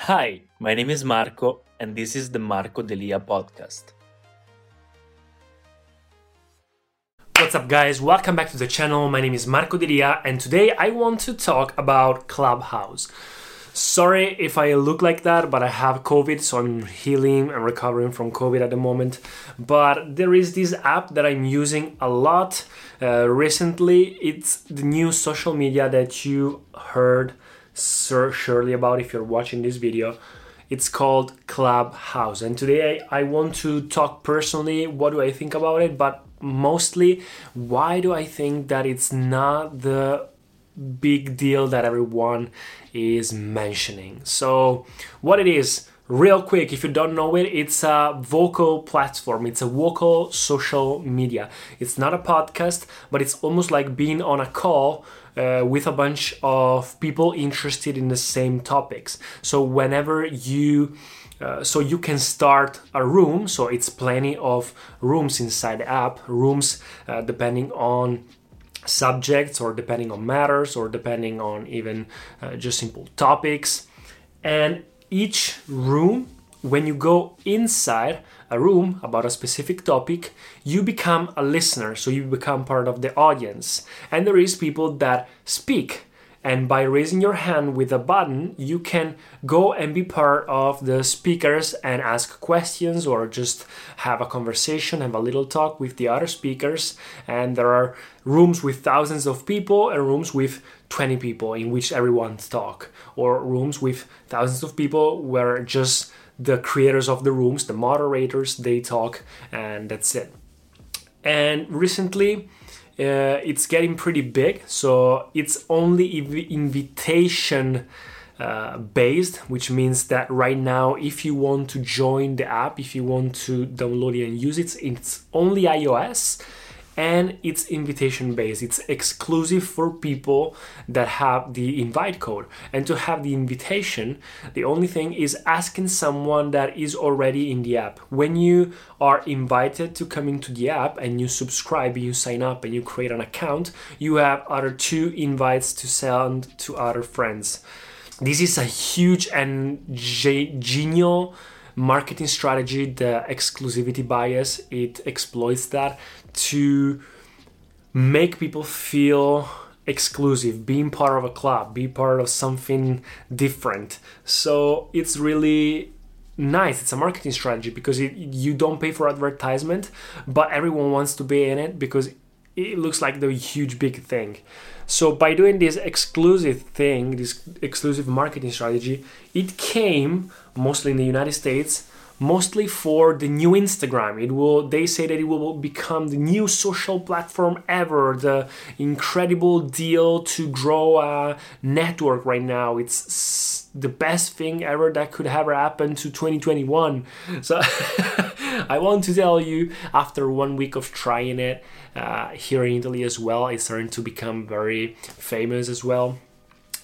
[0.00, 3.94] Hi, my name is Marco, and this is the Marco Delia podcast.
[7.38, 8.00] What's up, guys?
[8.00, 9.08] Welcome back to the channel.
[9.08, 13.08] My name is Marco Delia, and today I want to talk about Clubhouse.
[13.72, 18.12] Sorry if I look like that, but I have COVID, so I'm healing and recovering
[18.12, 19.18] from COVID at the moment.
[19.58, 22.66] But there is this app that I'm using a lot
[23.00, 24.18] uh, recently.
[24.22, 27.32] It's the new social media that you heard
[27.76, 30.18] surely about if you're watching this video.
[30.68, 34.86] It's called Clubhouse, and today I, I want to talk personally.
[34.86, 35.96] What do I think about it?
[35.96, 37.22] But mostly,
[37.54, 40.28] why do I think that it's not the
[41.00, 42.50] big deal that everyone
[42.92, 44.22] is mentioning?
[44.24, 44.86] So,
[45.20, 49.62] what it is, real quick, if you don't know it, it's a vocal platform, it's
[49.62, 51.48] a vocal social media.
[51.78, 55.04] It's not a podcast, but it's almost like being on a call
[55.36, 59.18] uh, with a bunch of people interested in the same topics.
[59.42, 60.96] So whenever you
[61.40, 66.18] uh, so you can start a room so it's plenty of rooms inside the app
[66.26, 68.24] rooms uh, depending on
[68.86, 72.06] subjects or depending on matters or depending on even
[72.40, 73.86] uh, just simple topics
[74.42, 76.26] and each room
[76.62, 78.20] when you go inside
[78.50, 80.32] a room about a specific topic,
[80.64, 83.86] you become a listener, so you become part of the audience.
[84.10, 86.02] And there is people that speak.
[86.44, 90.86] And by raising your hand with a button, you can go and be part of
[90.86, 95.96] the speakers and ask questions or just have a conversation, have a little talk with
[95.96, 96.96] the other speakers.
[97.26, 101.90] And there are rooms with thousands of people and rooms with 20 people in which
[101.90, 107.66] everyone talk, or rooms with thousands of people where just the creators of the rooms,
[107.66, 110.32] the moderators, they talk, and that's it.
[111.24, 112.48] And recently,
[112.98, 117.86] uh, it's getting pretty big, so it's only inv- invitation
[118.38, 122.94] uh, based, which means that right now, if you want to join the app, if
[122.94, 126.42] you want to download it and use it, it's only iOS
[126.96, 128.62] and it's invitation based.
[128.62, 130.56] It's exclusive for people
[130.88, 132.46] that have the invite code.
[132.72, 134.18] And to have the invitation,
[134.54, 137.98] the only thing is asking someone that is already in the app.
[138.10, 142.64] When you are invited to come into the app and you subscribe, you sign up
[142.64, 147.62] and you create an account, you have other two invites to send to other friends.
[148.20, 151.34] This is a huge and genial
[151.76, 155.98] marketing strategy, the exclusivity bias, it exploits that
[156.32, 157.00] to
[157.92, 159.48] make people feel
[159.86, 163.02] exclusive, being part of a club, be part of something
[163.34, 163.98] different.
[164.24, 165.92] So it's really
[166.36, 166.82] nice.
[166.82, 169.90] It's a marketing strategy because it, you don't pay for advertisement,
[170.26, 172.10] but everyone wants to be in it because
[172.56, 174.38] it looks like the huge big thing.
[174.86, 181.04] So by doing this exclusive thing, this exclusive marketing strategy, it came mostly in the
[181.04, 184.22] United States mostly for the new Instagram.
[184.22, 189.60] It will they say that it will become the new social platform ever, the incredible
[189.60, 192.78] deal to grow a network right now.
[192.78, 197.04] It's the best thing ever that could ever happen to 2021.
[197.42, 197.60] So
[198.70, 201.64] I want to tell you after one week of trying it
[201.94, 206.18] uh, here in Italy as well, it's starting to become very famous as well.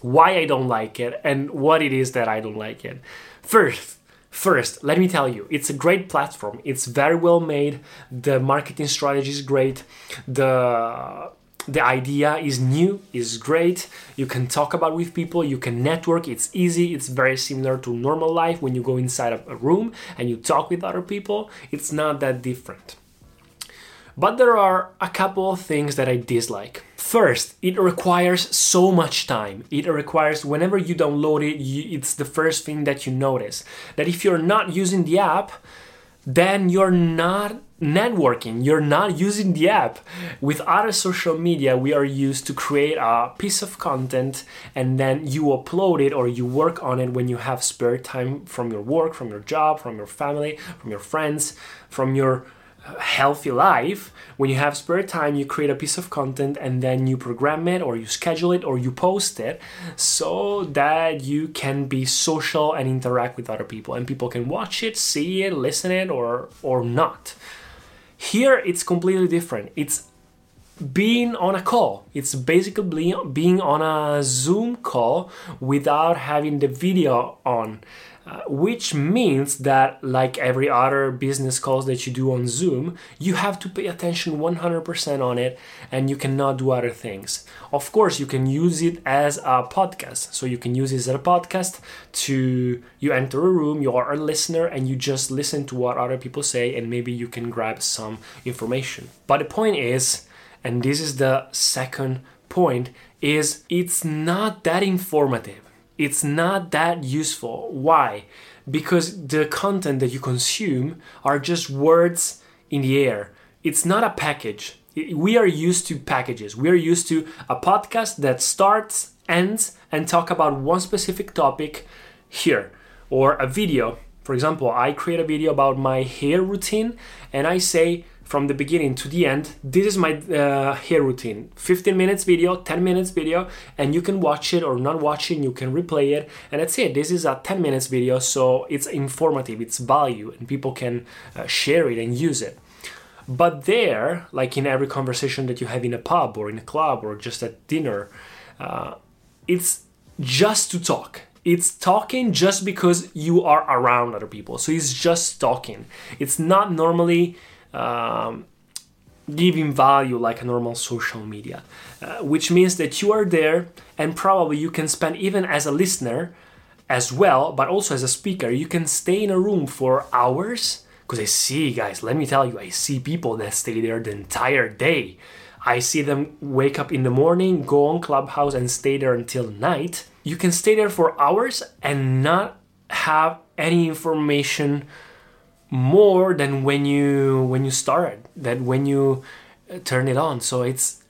[0.01, 3.01] Why I don't like it and what it is that I don't like it.
[3.43, 3.99] First,
[4.33, 6.59] First, let me tell you, it's a great platform.
[6.65, 7.81] It's very well made.
[8.11, 9.85] The marketing strategy is great.
[10.27, 11.31] The
[11.69, 13.89] the idea is new, is great.
[14.17, 16.29] You can talk about with people, you can network.
[16.29, 16.95] It's easy.
[16.95, 20.37] It's very similar to normal life when you go inside of a room and you
[20.37, 21.51] talk with other people.
[21.71, 22.97] It's not that different.
[24.17, 26.85] But there are a couple of things that I dislike.
[26.97, 29.65] First, it requires so much time.
[29.71, 33.65] It requires whenever you download it, you, it's the first thing that you notice.
[33.97, 35.53] That if you're not using the app,
[36.27, 39.99] then you're not networking, you're not using the app.
[40.41, 45.27] With other social media, we are used to create a piece of content and then
[45.27, 48.83] you upload it or you work on it when you have spare time from your
[48.83, 51.57] work, from your job, from your family, from your friends,
[51.91, 52.47] from your
[52.99, 57.07] healthy life when you have spare time you create a piece of content and then
[57.07, 59.61] you program it or you schedule it or you post it
[59.95, 64.83] so that you can be social and interact with other people and people can watch
[64.83, 67.35] it see it listen it or or not.
[68.17, 69.73] Here it's completely different.
[69.77, 70.09] It's
[70.93, 72.07] being on a call.
[72.15, 75.31] It's basically being on a zoom call
[75.61, 77.83] without having the video on
[78.25, 83.35] uh, which means that like every other business calls that you do on zoom you
[83.35, 85.59] have to pay attention 100% on it
[85.91, 87.45] and you cannot do other things.
[87.73, 90.33] Of course you can use it as a podcast.
[90.33, 91.81] So you can use it as a podcast
[92.13, 95.97] to you enter a room you are a listener and you just listen to what
[95.97, 99.09] other people say and maybe you can grab some information.
[99.27, 100.27] But the point is
[100.63, 102.91] and this is the second point
[103.21, 105.72] is it's not that informative
[106.03, 107.71] it's not that useful.
[107.73, 108.25] Why?
[108.69, 113.33] Because the content that you consume are just words in the air.
[113.63, 114.81] It's not a package.
[114.97, 116.57] We are used to packages.
[116.57, 121.87] We are used to a podcast that starts, ends, and talk about one specific topic
[122.29, 122.73] here,
[123.09, 123.99] or a video.
[124.25, 126.97] For example, I create a video about my hair routine
[127.33, 131.51] and I say, from the beginning to the end this is my uh, hair routine.
[131.57, 135.37] 15 minutes video 10 minutes video and you can watch it or not watch it
[135.39, 136.95] you can replay it and that's it.
[136.95, 141.05] This is a 10 minutes video so it's informative it's value and people can
[141.37, 142.59] uh, share it and use it.
[143.29, 146.63] But there like in every conversation that you have in a pub or in a
[146.63, 148.09] club or just at dinner
[148.59, 148.95] uh,
[149.47, 149.83] it's
[150.21, 155.41] just to talk it's talking just because you are around other people so it's just
[155.41, 155.87] talking
[156.19, 157.37] it's not normally
[157.73, 158.47] um,
[159.35, 161.63] giving value like a normal social media,
[162.03, 163.69] uh, which means that you are there
[163.99, 166.35] and probably you can spend even as a listener
[166.89, 170.85] as well, but also as a speaker, you can stay in a room for hours.
[171.03, 174.11] Because I see, guys, let me tell you, I see people that stay there the
[174.11, 175.19] entire day.
[175.65, 179.49] I see them wake up in the morning, go on Clubhouse, and stay there until
[179.51, 180.07] night.
[180.23, 182.61] You can stay there for hours and not
[182.91, 184.85] have any information
[185.71, 189.23] more than when you when you started than when you
[189.73, 190.41] uh, turn it on.
[190.41, 191.03] So it's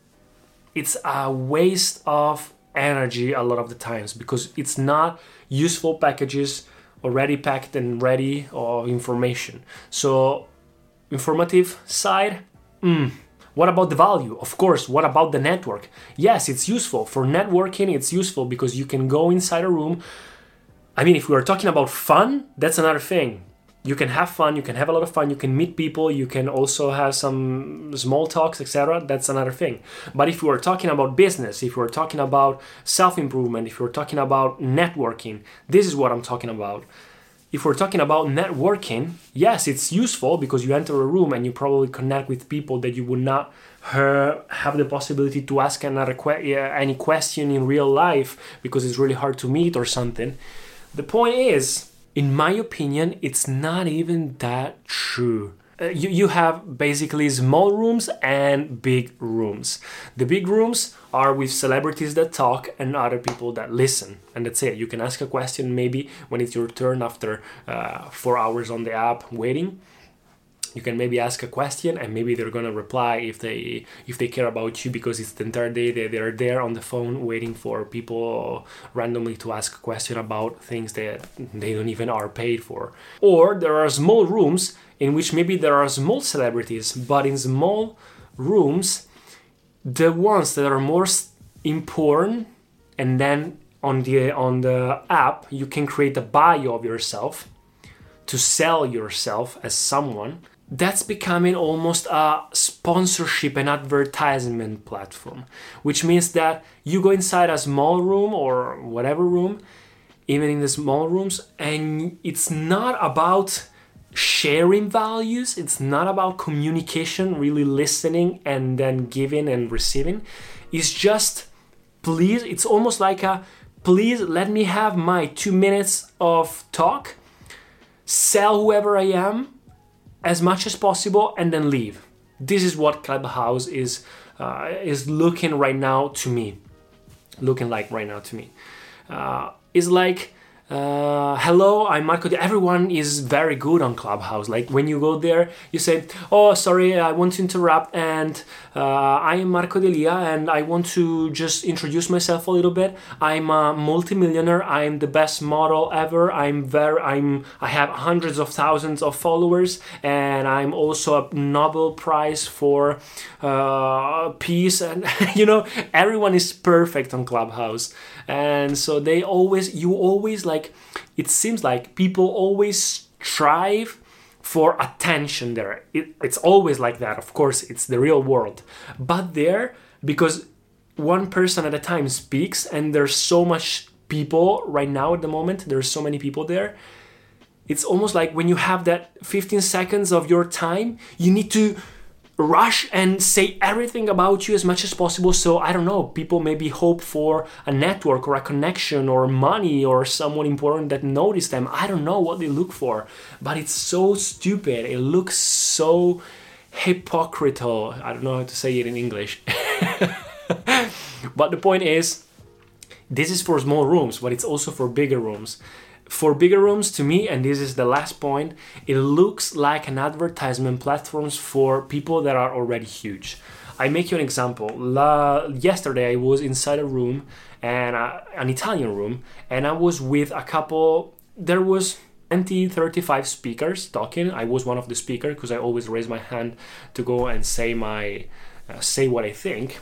[0.74, 6.66] it's a waste of energy a lot of the times because it's not useful packages
[7.04, 9.62] already packed and ready of information.
[9.90, 10.46] So
[11.10, 12.44] informative side
[12.82, 13.10] mm,
[13.54, 14.38] what about the value?
[14.40, 15.88] Of course, what about the network?
[16.16, 17.04] Yes, it's useful.
[17.04, 20.02] For networking, it's useful because you can go inside a room.
[20.96, 23.44] I mean, if we are talking about fun, that's another thing
[23.84, 26.10] you can have fun you can have a lot of fun you can meet people
[26.10, 29.80] you can also have some small talks etc that's another thing
[30.14, 34.18] but if we are talking about business if we're talking about self-improvement if we're talking
[34.18, 36.84] about networking this is what i'm talking about
[37.52, 41.52] if we're talking about networking yes it's useful because you enter a room and you
[41.52, 47.50] probably connect with people that you would not have the possibility to ask any question
[47.50, 50.36] in real life because it's really hard to meet or something
[50.94, 55.54] the point is in my opinion, it's not even that true.
[55.80, 59.80] Uh, you, you have basically small rooms and big rooms.
[60.16, 64.62] The big rooms are with celebrities that talk and other people that listen, and that's
[64.62, 64.76] it.
[64.76, 68.84] You can ask a question maybe when it's your turn after uh, four hours on
[68.84, 69.80] the app waiting
[70.74, 74.28] you can maybe ask a question and maybe they're gonna reply if they if they
[74.28, 77.54] care about you because it's the entire day they, they're there on the phone waiting
[77.54, 82.62] for people randomly to ask a question about things that they don't even are paid
[82.62, 82.92] for.
[83.20, 87.98] Or there are small rooms in which maybe there are small celebrities but in small
[88.36, 89.08] rooms
[89.84, 91.30] the ones that are most
[91.64, 92.46] important
[92.98, 97.48] and then on the on the app you can create a bio of yourself
[98.26, 100.40] to sell yourself as someone
[100.72, 105.44] that's becoming almost a sponsorship and advertisement platform,
[105.82, 109.60] which means that you go inside a small room or whatever room,
[110.26, 113.68] even in the small rooms, and it's not about
[114.14, 120.22] sharing values, it's not about communication, really listening and then giving and receiving.
[120.72, 121.48] It's just,
[122.00, 123.44] please, it's almost like a
[123.84, 127.16] please let me have my two minutes of talk,
[128.06, 129.48] sell whoever I am
[130.24, 132.06] as much as possible and then leave.
[132.40, 134.04] this is what Clubhouse is
[134.38, 136.58] uh, is looking right now to me.
[137.40, 138.50] Looking like right now to me.
[139.08, 140.31] Uh, is like
[140.72, 142.30] uh, hello, I'm Marco.
[142.30, 144.48] Everyone is very good on Clubhouse.
[144.48, 148.42] Like when you go there, you say, "Oh, sorry, I want to interrupt," and
[148.74, 152.96] uh, I am Marco Delia, and I want to just introduce myself a little bit.
[153.20, 154.62] I'm a multimillionaire.
[154.64, 156.32] I'm the best model ever.
[156.32, 157.00] I'm very.
[157.02, 157.44] I'm.
[157.60, 162.98] I have hundreds of thousands of followers, and I'm also a Nobel Prize for
[163.42, 164.80] uh, peace.
[164.80, 167.92] And you know, everyone is perfect on Clubhouse,
[168.26, 169.74] and so they always.
[169.74, 170.74] You always like like
[171.16, 173.98] it seems like people always strive
[174.40, 175.84] for attention there.
[175.92, 177.18] It, it's always like that.
[177.18, 178.62] Of course, it's the real world.
[178.98, 180.46] But there, because
[180.96, 185.28] one person at a time speaks, and there's so much people right now at the
[185.28, 186.76] moment, there's so many people there.
[187.68, 191.76] It's almost like when you have that 15 seconds of your time, you need to
[192.42, 195.32] rush and say everything about you as much as possible.
[195.32, 199.84] So i don't know people maybe hope for a network or a connection or money
[199.84, 201.68] or someone important that notice them.
[201.70, 203.06] I don't know what they look for
[203.40, 204.86] but it's so stupid.
[204.86, 206.22] It looks so
[206.70, 207.94] hypocritical.
[208.02, 209.42] I don't know how to say it in english.
[211.36, 212.24] But the point is
[213.10, 215.58] this is for small rooms but it's also for bigger rooms
[216.12, 218.52] for bigger rooms, to me, and this is the last point,
[218.86, 223.38] it looks like an advertisement platforms for people that are already huge.
[223.78, 224.70] I make you an example.
[224.76, 227.26] La, yesterday I was inside a room
[227.62, 231.18] and uh, an Italian room, and I was with a couple.
[231.34, 234.30] There was 20, 35 speakers talking.
[234.30, 236.56] I was one of the speakers because I always raise my hand
[236.92, 238.26] to go and say my
[238.68, 239.80] uh, say what I think.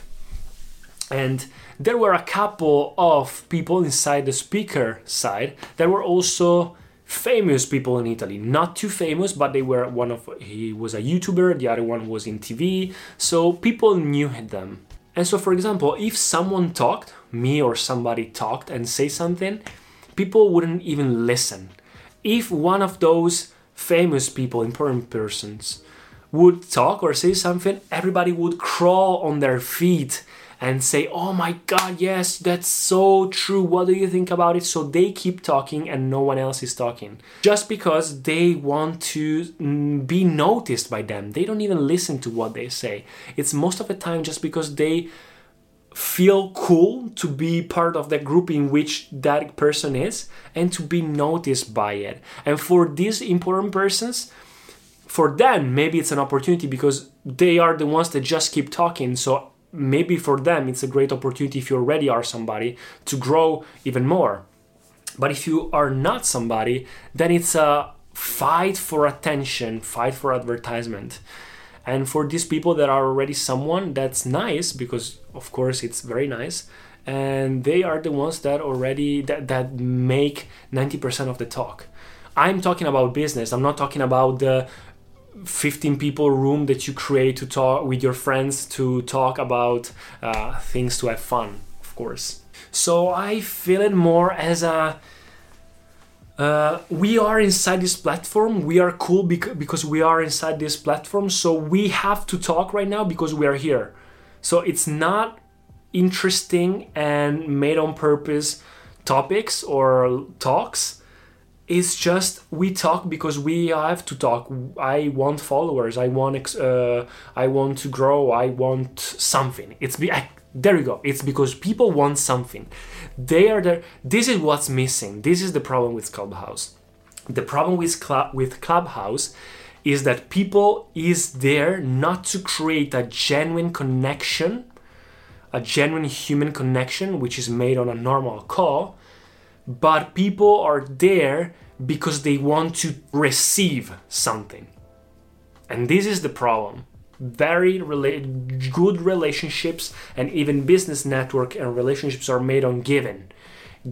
[1.11, 1.45] And
[1.85, 7.99] there were a couple of people inside the speaker side that were also famous people
[7.99, 8.37] in Italy.
[8.37, 12.07] Not too famous, but they were one of he was a YouTuber, the other one
[12.07, 14.85] was in TV, so people knew them.
[15.15, 19.61] And so for example, if someone talked, me or somebody talked and say something,
[20.15, 21.69] people wouldn't even listen.
[22.23, 25.81] If one of those famous people, important persons,
[26.31, 30.23] would talk or say something, everybody would crawl on their feet
[30.61, 33.63] and say, Oh my god, yes, that's so true.
[33.63, 34.63] What do you think about it?
[34.63, 37.19] So they keep talking and no one else is talking.
[37.41, 41.31] Just because they want to mm, be noticed by them.
[41.31, 43.05] They don't even listen to what they say.
[43.35, 45.09] It's most of the time just because they
[45.95, 50.83] feel cool to be part of the group in which that person is and to
[50.83, 52.21] be noticed by it.
[52.45, 54.31] And for these important persons,
[55.07, 59.17] for them, maybe it's an opportunity because they are the ones that just keep talking.
[59.17, 63.63] So maybe for them it's a great opportunity if you already are somebody to grow
[63.85, 64.43] even more.
[65.17, 71.19] But if you are not somebody, then it's a fight for attention, fight for advertisement.
[71.85, 76.27] And for these people that are already someone, that's nice because of course it's very
[76.27, 76.67] nice.
[77.05, 81.87] And they are the ones that already that, that make 90% of the talk.
[82.37, 83.51] I'm talking about business.
[83.51, 84.67] I'm not talking about the
[85.45, 90.57] 15 people room that you create to talk with your friends to talk about uh,
[90.59, 92.41] things to have fun of course.
[92.71, 94.99] So i feel it more as a
[96.37, 98.63] uh, we are inside this platform.
[98.63, 101.29] We are cool bec- because we are inside this platform.
[101.29, 103.93] So we have to talk right now because we are here.
[104.41, 105.37] So it's not
[105.93, 108.63] interesting and made on purpose
[109.05, 111.00] topics or talks
[111.71, 114.51] it's just we talk because we have to talk.
[114.77, 115.97] I want followers.
[115.97, 118.31] I want uh, i want to grow.
[118.31, 119.75] I want something.
[119.79, 120.11] It's be
[120.53, 120.99] there you go.
[121.05, 122.67] It's because people want something.
[123.17, 123.81] They are there.
[124.03, 125.21] This is what's missing.
[125.21, 126.75] This is the problem with clubhouse.
[127.29, 129.33] The problem with club with clubhouse
[129.85, 134.65] is that people is there not to create a genuine connection
[135.53, 138.95] a genuine human connection which is made on a normal call
[139.79, 144.67] but people are there because they want to receive something.
[145.69, 146.85] And this is the problem.
[147.19, 153.31] Very rela- good relationships and even business network and relationships are made on giving.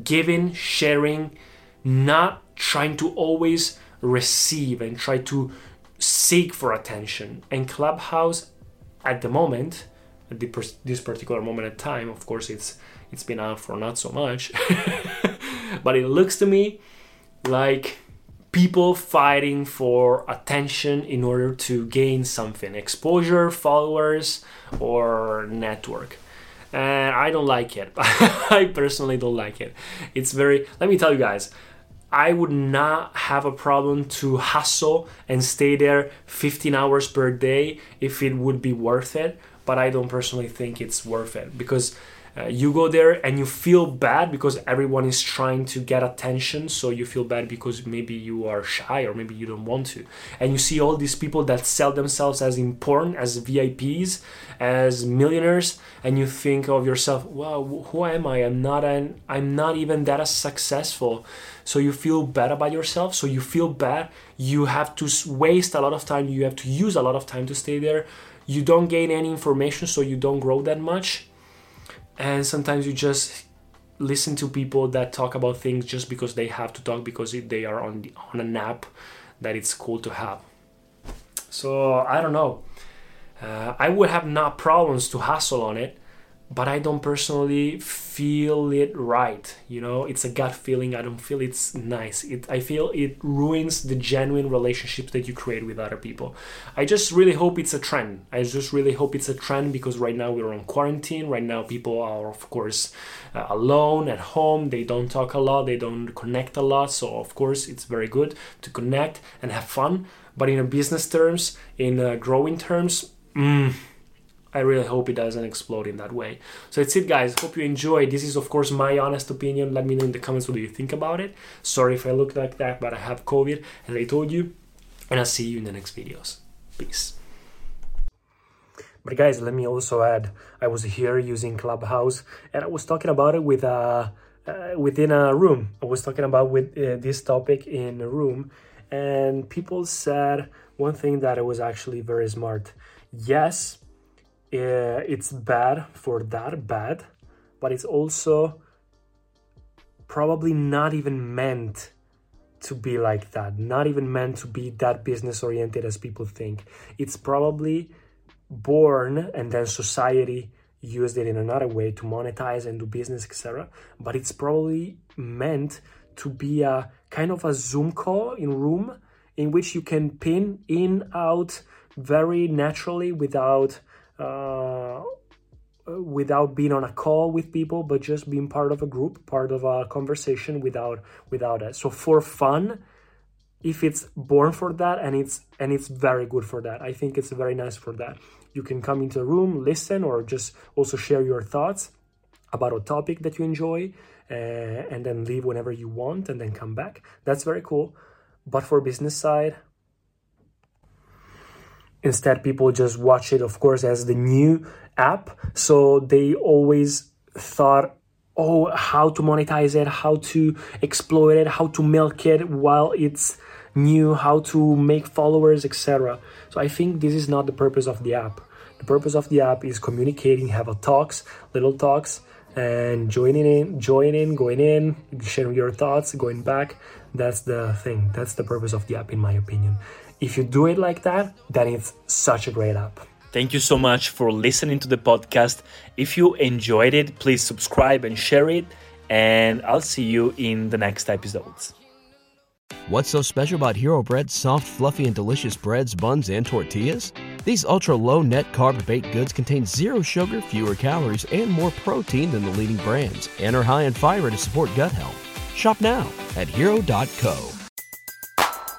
[0.04, 1.38] Giving, sharing,
[1.84, 5.52] not trying to always receive and try to
[5.98, 7.44] seek for attention.
[7.50, 8.52] And Clubhouse
[9.04, 9.88] at the moment,
[10.30, 12.78] at this particular moment in time, of course it's
[13.12, 14.52] it's been out for not so much,
[15.84, 16.80] but it looks to me
[17.46, 17.98] like
[18.52, 22.76] people fighting for attention in order to gain something.
[22.76, 24.44] Exposure followers
[24.80, 26.18] or network.
[26.72, 27.92] And i don't like it.
[27.98, 29.74] I personally don't like it.
[30.14, 31.52] It's very let me tell you guys
[32.12, 37.80] I would not have a problem to hustle and stay there 15 hours per day
[38.02, 41.96] if it would be worth it, but I don't personally think it's worth it because
[42.38, 46.70] uh, you go there and you feel bad because everyone is trying to get attention
[46.70, 50.06] so you feel bad because maybe you are shy or maybe you don't want to.
[50.40, 54.22] And you see all these people that sell themselves as important as vips
[54.60, 58.38] as millionaires and you think of yourself well who am i?
[58.38, 61.26] I'm not an i'm not even that successful.
[61.64, 64.10] So you feel bad about yourself so you feel bad.
[64.38, 66.30] You have to waste a lot of time.
[66.30, 68.06] You have to use a lot of time to stay there.
[68.46, 71.29] You don't gain any information so you don't grow that much
[72.20, 73.46] and sometimes you just
[73.98, 77.66] listen to people that talk about things just because they have to talk because they
[77.66, 78.86] are on the, on an app
[79.42, 80.42] that it's cool to have.
[81.50, 82.64] So i don't know.
[83.42, 85.98] Uh, i would have not problems to hustle on it
[86.52, 89.56] but I don't personally feel it right.
[89.68, 90.96] You know, it's a gut feeling.
[90.96, 92.24] I don't feel it's nice.
[92.24, 96.36] It, I feel it ruins the genuine relationships that you create with other people.
[96.76, 98.26] I just really hope it's a trend.
[98.32, 101.28] I just really hope it's a trend because right now we're on quarantine.
[101.28, 102.94] Right now, people are, of course,
[103.36, 104.72] uh, alone at home.
[104.72, 105.68] They don't talk a lot.
[105.68, 106.92] They don't connect a lot.
[106.92, 110.08] So, of course, it's very good to connect and have fun.
[110.36, 113.74] But in a business terms, in uh, growing terms, mm,
[114.54, 116.40] I really hope it doesn't explode in that way.
[116.72, 117.40] So that's it, guys.
[117.40, 118.08] Hope you enjoy.
[118.08, 119.74] This is, of course, my honest opinion.
[119.74, 121.36] Let me know in the comments what do you think about it.
[121.62, 124.54] Sorry if I look like that, but I have COVID, as I told you.
[125.10, 126.38] And I'll see you in the next videos.
[126.78, 127.14] Peace.
[129.04, 133.10] But guys, let me also add, I was here using Clubhouse, and I was talking
[133.10, 134.10] about it with uh,
[134.46, 135.70] uh within a room.
[135.82, 138.52] I was talking about with uh, this topic in a room,
[138.92, 142.74] and people said one thing that it was actually very smart.
[143.12, 143.79] Yes,
[144.54, 147.06] uh, it's bad for that bad
[147.60, 148.62] but it's also
[150.08, 151.92] probably not even meant
[152.60, 156.66] to be like that not even meant to be that business oriented as people think.
[156.98, 157.92] It's probably
[158.50, 160.52] born and then society
[160.82, 163.68] used it in another way to monetize and do business etc
[164.00, 165.82] but it's probably meant
[166.16, 169.00] to be a kind of a zoom call in room
[169.38, 171.62] in which you can pin in out
[171.98, 173.80] very naturally without
[174.20, 175.02] uh,
[175.88, 179.52] without being on a call with people but just being part of a group part
[179.52, 181.76] of a conversation without without it.
[181.76, 182.84] So for fun
[183.62, 187.18] if it's born for that and it's and it's very good for that i think
[187.18, 188.18] it's very nice for that.
[188.54, 191.92] You can come into a room listen or just also share your thoughts
[192.52, 193.94] about a topic that you enjoy
[194.32, 197.04] uh, and then leave whenever you want and then come back.
[197.26, 197.96] That's very cool.
[198.46, 199.56] But for business side
[202.04, 204.66] Instead, people just watch it, of course, as the new
[204.98, 205.38] app.
[205.54, 207.96] So they always thought,
[208.38, 213.38] oh, how to monetize it, how to exploit it, how to milk it while it's
[213.76, 216.20] new, how to make followers, etc.
[216.50, 218.42] So I think this is not the purpose of the app.
[218.78, 222.22] The purpose of the app is communicating, have a talks, little talks,
[222.56, 226.78] and joining in, joining, going in, sharing your thoughts, going back.
[227.14, 228.12] That's the thing.
[228.14, 229.78] That's the purpose of the app, in my opinion.
[230.22, 233.00] If you do it like that, then it's such a great app.
[233.32, 235.62] Thank you so much for listening to the podcast.
[235.98, 238.66] If you enjoyed it, please subscribe and share it.
[239.10, 241.74] And I'll see you in the next episodes.
[242.88, 247.14] What's so special about Hero Bread's soft, fluffy, and delicious breads, buns, and tortillas?
[247.46, 252.32] These ultra low net carb baked goods contain zero sugar, fewer calories, and more protein
[252.32, 255.16] than the leading brands, and are high in fiber to support gut health.
[255.56, 257.59] Shop now at hero.co.